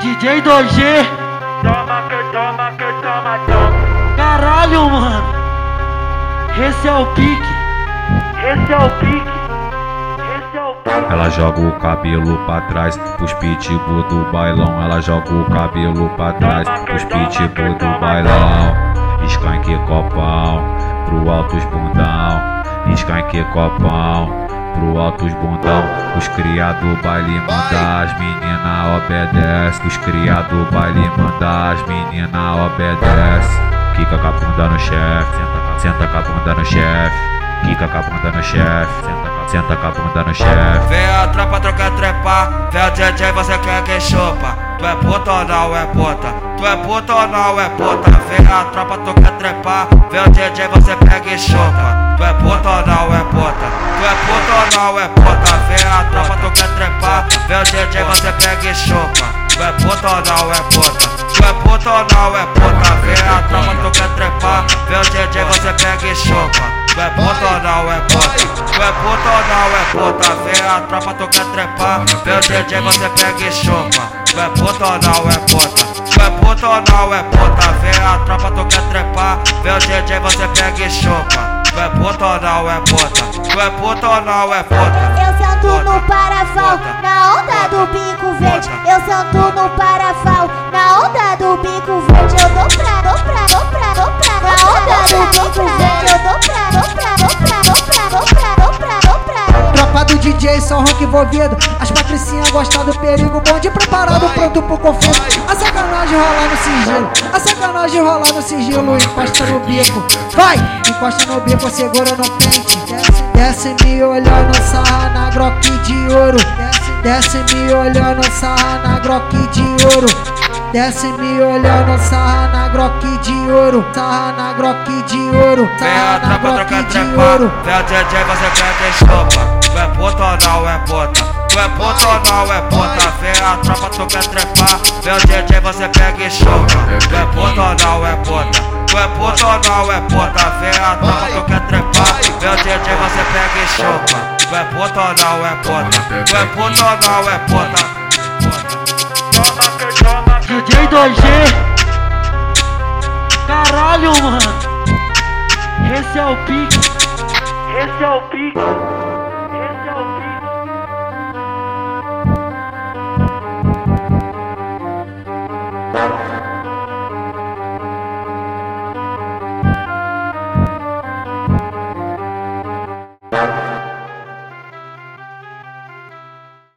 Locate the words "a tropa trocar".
41.10-41.90, 48.46-49.32, 55.92-56.68, 63.28-64.08